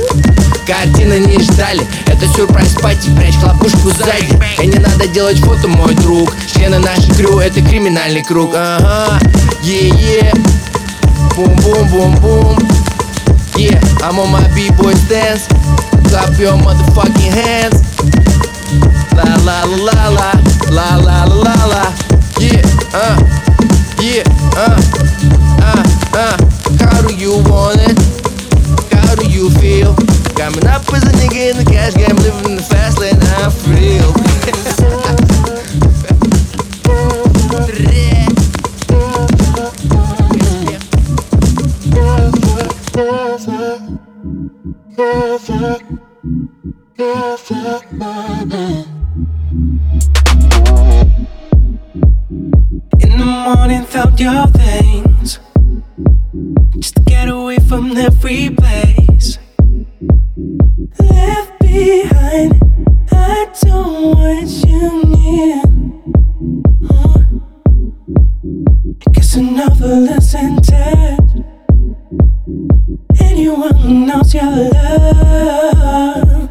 [0.67, 4.39] Картины не ждали Это сюрприз пати, прячь хлопушку сзади.
[4.63, 6.33] И не надо делать фото, мой друг.
[6.53, 8.53] Члены нашей крю, это криминальный круг.
[8.55, 9.21] Ага,
[9.63, 10.33] е-е.
[11.37, 12.59] Бум-бум-бум-бум.
[13.57, 15.47] Yeah, I'm on my b-boy dance.
[16.09, 17.83] Clap your motherfucking hands.
[19.15, 20.33] La la la la la
[20.71, 21.93] La la la la la
[22.39, 22.63] Yeah,
[22.93, 23.17] uh
[24.07, 24.23] Yeah,
[24.55, 24.79] uh
[25.67, 25.83] Uh,
[26.15, 26.37] uh
[26.79, 27.99] How do you want it?
[28.95, 29.97] How do you feel?
[30.37, 33.51] Coming up as a nigga in the cash game Living in the fast lane, I
[33.51, 34.15] feel
[34.47, 34.77] In the
[53.27, 55.39] morning, felt your things.
[56.79, 59.39] Just to get away from every place.
[61.01, 62.61] Left behind,
[63.11, 65.63] I don't want you near.
[66.89, 67.19] Uh,
[69.13, 71.21] Guess another lesson taught.
[73.21, 76.51] Anyone knows your love,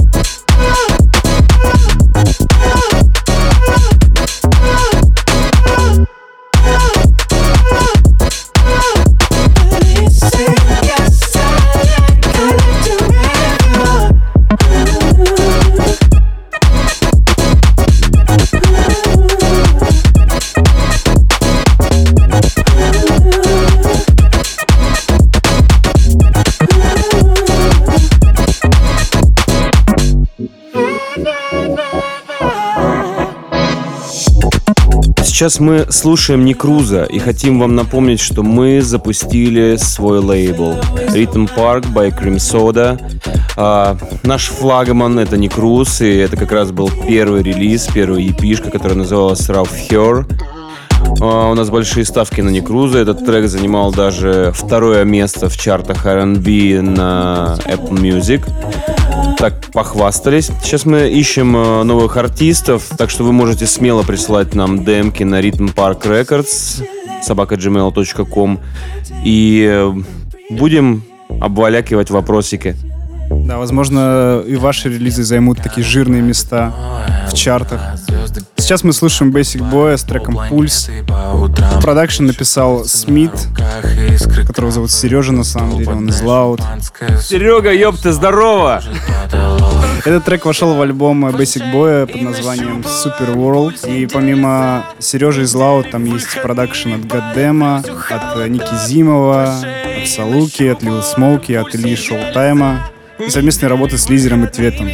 [35.41, 40.75] Сейчас мы слушаем Некруза и хотим вам напомнить, что мы запустили свой лейбл
[41.15, 43.01] Rhythm Park by Cream Soda.
[43.57, 48.99] А, наш флагман это Некруз, и это как раз был первый релиз, первая епишка, которая
[48.99, 50.31] называлась Rough Her.
[51.19, 52.99] А, у нас большие ставки на Некруза.
[52.99, 58.47] Этот трек занимал даже второе место в чартах R&B на Apple Music
[59.41, 60.51] так похвастались.
[60.61, 65.41] Сейчас мы ищем э, новых артистов, так что вы можете смело присылать нам демки на
[65.41, 66.83] Rhythm Park Records
[67.23, 68.59] собака gmail.com
[69.25, 69.93] и э,
[70.51, 71.03] будем
[71.41, 72.75] обвалякивать вопросики.
[73.31, 76.71] Да, возможно, и ваши релизы займут такие жирные места
[77.27, 77.81] в чартах.
[78.71, 80.89] Сейчас мы слушаем Basic Boy с треком «Пульс».
[81.81, 83.33] Продакшн написал Смит,
[84.47, 86.61] которого зовут Сережа на самом деле, он из Loud.
[87.21, 88.81] Серега, ёпта, здорово!
[90.05, 93.93] Этот трек вошел в альбом Basic Boy под названием Super World.
[93.93, 99.53] И помимо Сережи из Loud там есть продакшн от Гаддема, от Ники Зимова,
[100.01, 102.89] от Салуки, от Лил Смоуки, от Ильи Шоутайма.
[103.19, 104.87] И совместные работы с Лизером и Тветом.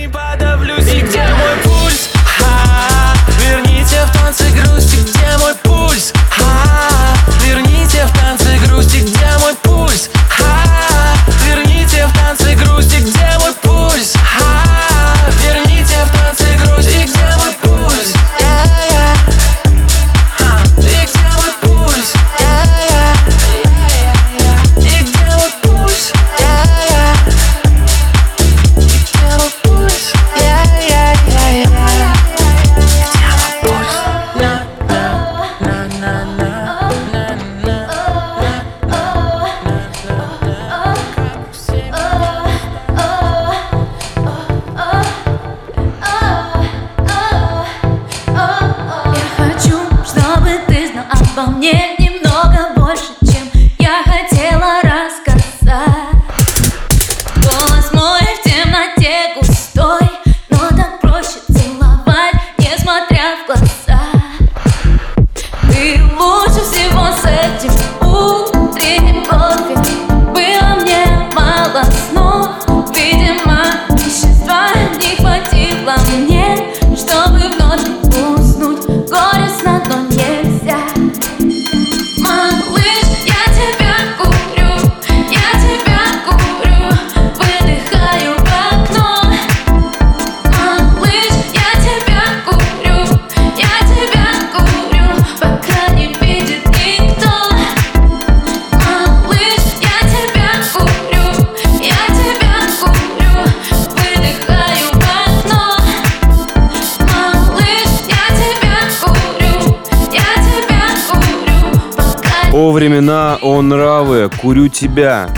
[112.58, 115.30] О времена, о нравы, курю тебя.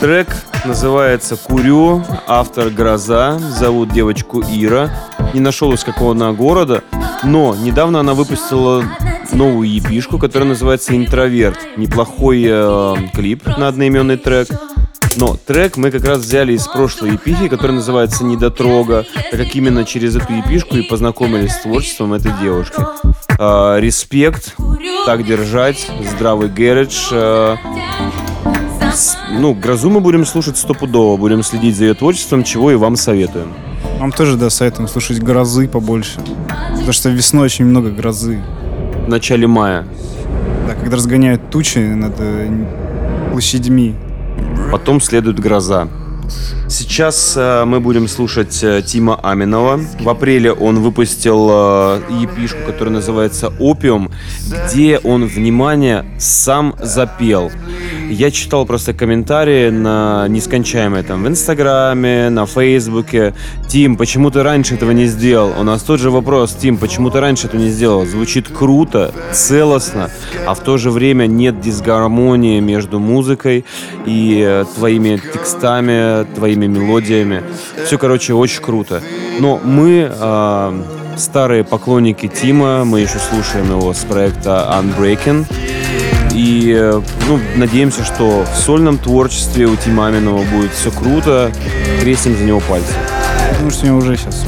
[0.00, 0.28] Трек
[0.64, 4.90] называется «Курю», автор «Гроза», зовут девочку Ира.
[5.34, 6.82] Не нашел из какого она города,
[7.24, 8.86] но недавно она выпустила
[9.32, 11.58] новую епишку, которая называется «Интроверт».
[11.76, 14.48] Неплохой э, клип на одноименный трек.
[15.16, 19.84] Но трек мы как раз взяли из прошлой епихи, которая называется «Недотрога», так как именно
[19.84, 22.82] через эту епишку и познакомились с творчеством этой девушки.
[23.38, 24.54] А, респект,
[25.06, 27.08] так держать, здравый гэридж.
[27.12, 27.56] а,
[28.94, 32.96] с- ну, грозу мы будем слушать стопудово, будем следить за ее творчеством, чего и вам
[32.96, 33.52] советуем.
[33.98, 36.20] Вам тоже, да, советуем слушать грозы побольше.
[36.72, 38.42] Потому что весной очень много грозы.
[39.06, 39.86] В начале мая.
[40.66, 42.48] Да, когда разгоняют тучи над э,
[43.32, 43.94] площадьми.
[44.70, 45.88] Потом следует гроза.
[46.68, 49.78] Сейчас э, мы будем слушать э, Тима Аминова.
[50.00, 54.10] В апреле он выпустил э, епишку, которая называется «Опиум»,
[54.48, 57.50] где он, внимание, сам запел.
[58.10, 63.34] Я читал просто комментарии на нескончаемые там в Инстаграме, на Фейсбуке.
[63.68, 65.52] Тим, почему ты раньше этого не сделал?
[65.58, 66.54] У нас тот же вопрос.
[66.54, 68.04] Тим, почему ты раньше этого не сделал?
[68.06, 70.10] Звучит круто, целостно,
[70.46, 73.64] а в то же время нет дисгармонии между музыкой
[74.06, 77.42] и э, твоими текстами, твоими мелодиями.
[77.86, 79.02] Все, короче, очень круто.
[79.40, 80.82] Но мы э,
[81.16, 85.46] старые поклонники Тима, мы еще слушаем его с проекта Unbreaking.
[86.34, 91.52] И э, ну, надеемся, что в сольном творчестве у Тима Аминова будет все круто.
[92.00, 92.92] Крестим за него пальцы.
[93.50, 94.44] Я думаю, что у него уже сейчас.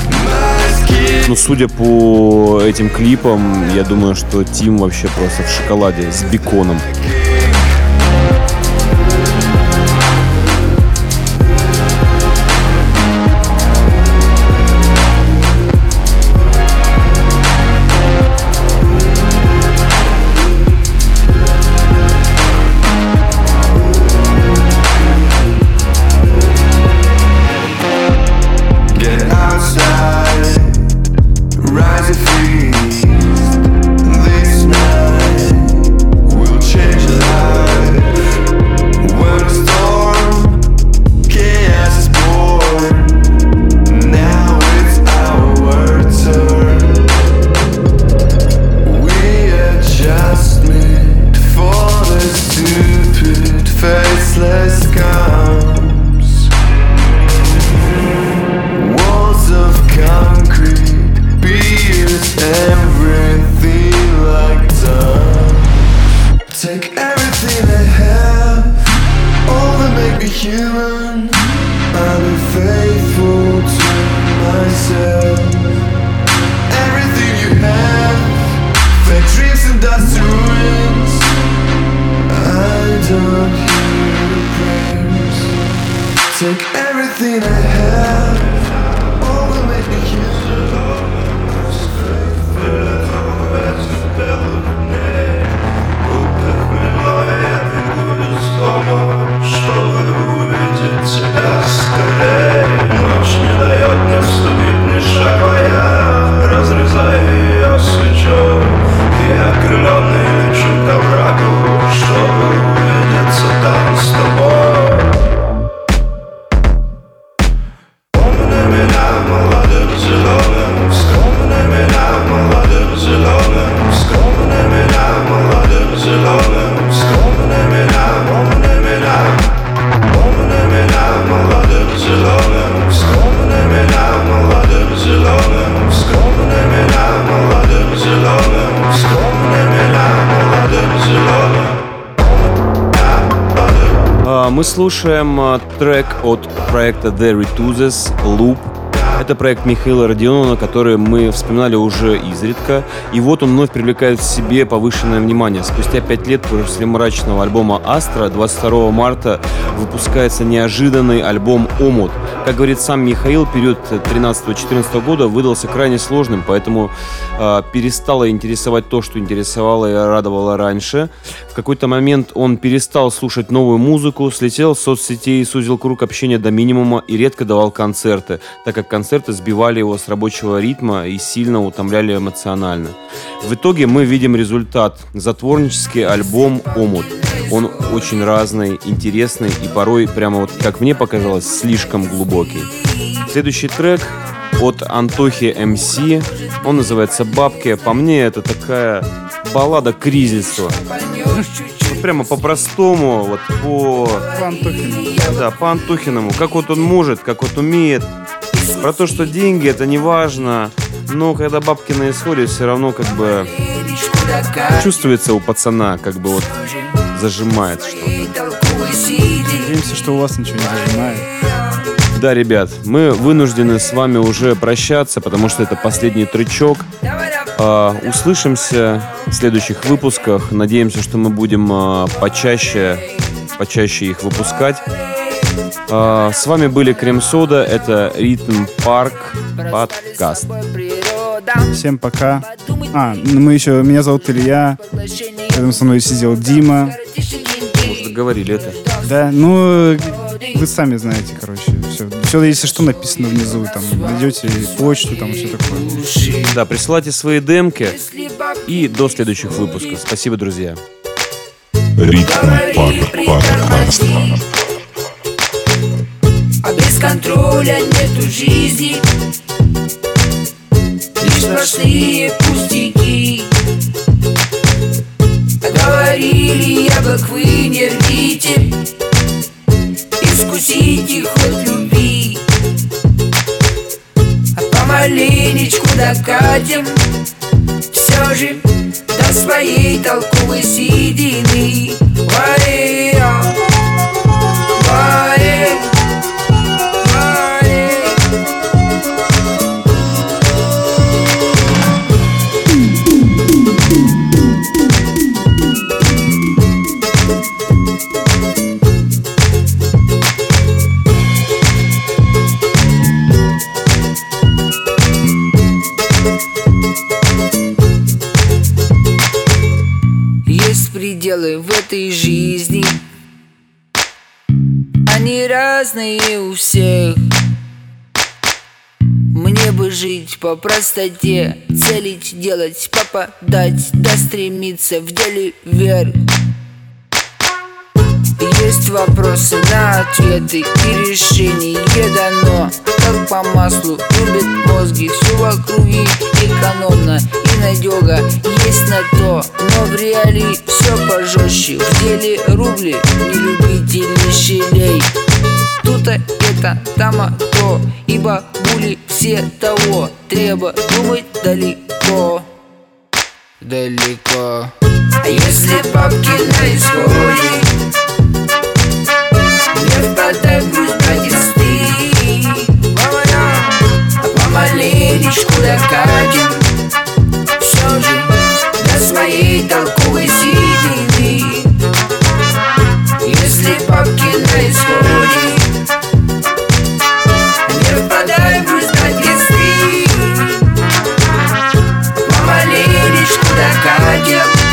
[1.28, 6.78] Ну, судя по этим клипам, я думаю, что Тим вообще просто в шоколаде с беконом.
[146.74, 148.58] Проекта The Retuzes Loop.
[149.20, 152.82] Это проект Михаила Родионова, который мы вспоминали уже изредка.
[153.12, 155.62] И вот он вновь привлекает к себе повышенное внимание.
[155.62, 159.40] Спустя пять лет после мрачного альбома «Астра» 22 марта
[159.78, 162.10] выпускается неожиданный альбом «Омут».
[162.44, 166.90] Как говорит сам Михаил, период 13-14 года выдался крайне сложным, поэтому
[167.38, 171.08] э, перестало интересовать то, что интересовало и радовало раньше.
[171.54, 176.50] В какой-то момент он перестал слушать новую музыку, слетел с соцсетей, сузил круг общения до
[176.50, 181.64] минимума и редко давал концерты, так как концерты сбивали его с рабочего ритма и сильно
[181.64, 182.88] утомляли эмоционально.
[183.44, 184.98] В итоге мы видим результат.
[185.14, 187.06] Затворнический альбом «Омут».
[187.52, 192.64] Он очень разный, интересный и порой, прямо вот как мне показалось, слишком глубокий.
[193.30, 194.00] Следующий трек
[194.64, 195.98] от Антохи МС.
[196.64, 197.74] Он называется «Бабки».
[197.74, 199.04] По мне, это такая
[199.52, 200.70] баллада кризису.
[201.24, 204.06] Вот прямо по-простому, вот по...
[204.40, 205.38] По Антохиному.
[205.38, 206.32] Да, по Антохиному.
[206.38, 208.02] Как вот он может, как вот умеет.
[208.82, 210.70] Про то, что деньги это не важно,
[211.12, 213.46] но когда бабки на исходе, все равно как бы
[214.82, 216.44] чувствуется у пацана, как бы вот
[217.20, 218.52] зажимает что-то.
[219.52, 221.18] Надеемся, что у вас ничего не зажимает.
[222.24, 226.78] Да, ребят, мы вынуждены с вами уже прощаться, потому что это последний тречок.
[227.58, 230.50] А, услышимся в следующих выпусках.
[230.50, 232.98] Надеемся, что мы будем а, почаще,
[233.58, 234.76] почаще их выпускать.
[235.90, 239.34] А, с вами были Крем Сода, это Ритм Парк
[239.70, 240.46] подкаст.
[241.74, 242.42] Всем пока.
[242.94, 243.82] А, мы еще...
[243.82, 244.78] Меня зовут Илья.
[245.50, 246.90] Рядом со мной сидел Дима.
[247.18, 248.72] Уже говорили это.
[249.10, 249.98] Да, ну,
[250.54, 251.73] вы сами знаете, короче.
[252.24, 253.66] Все, если что, написано внизу.
[253.72, 254.48] Там найдете
[254.78, 255.80] почту, там все такое.
[256.54, 257.88] Да, присылайте свои демки.
[258.66, 260.00] И до следующих выпусков.
[260.00, 260.74] Спасибо, друзья.
[261.96, 264.02] Ритм Подкаст.
[266.64, 268.96] А без контроля нету жизни
[271.22, 273.42] Лишь сплошные пустяки
[275.60, 278.72] Говорили яблок вы не рвите
[280.34, 282.38] Искусите хоть любви.
[284.56, 286.84] А помаленечку докатим
[287.92, 288.56] Все же
[289.06, 291.92] до своей толковой седины
[326.04, 327.16] разные у всех.
[329.00, 336.14] Мне бы жить по простоте Целить, делать, попадать Да стремиться в деле вверх
[338.64, 341.78] есть вопросы на ответы и решение
[342.14, 342.70] дано.
[342.96, 346.04] Как по маслу любят мозги, все в округе
[346.42, 347.18] экономно
[347.64, 348.20] безнадега
[348.64, 352.96] Есть на то, но в реалии все пожестче В деле рубли,
[353.32, 355.02] не любители щелей
[356.04, 356.12] Тут
[356.58, 362.42] это, тама то Ибо були все того Треба думать далеко.
[363.60, 364.70] Далеко.
[364.82, 367.52] А если бабки на исходе
[369.80, 371.64] Не впадай в грусть, братец, ты
[374.20, 376.50] А помаленечку докатим
[377.60, 378.16] Все же
[378.92, 381.64] до своей толковой седины
[383.26, 385.63] Если бабки на исходе
[387.94, 390.06] выпадаю просто листы.
[392.30, 394.63] Мама лиришь, куда катим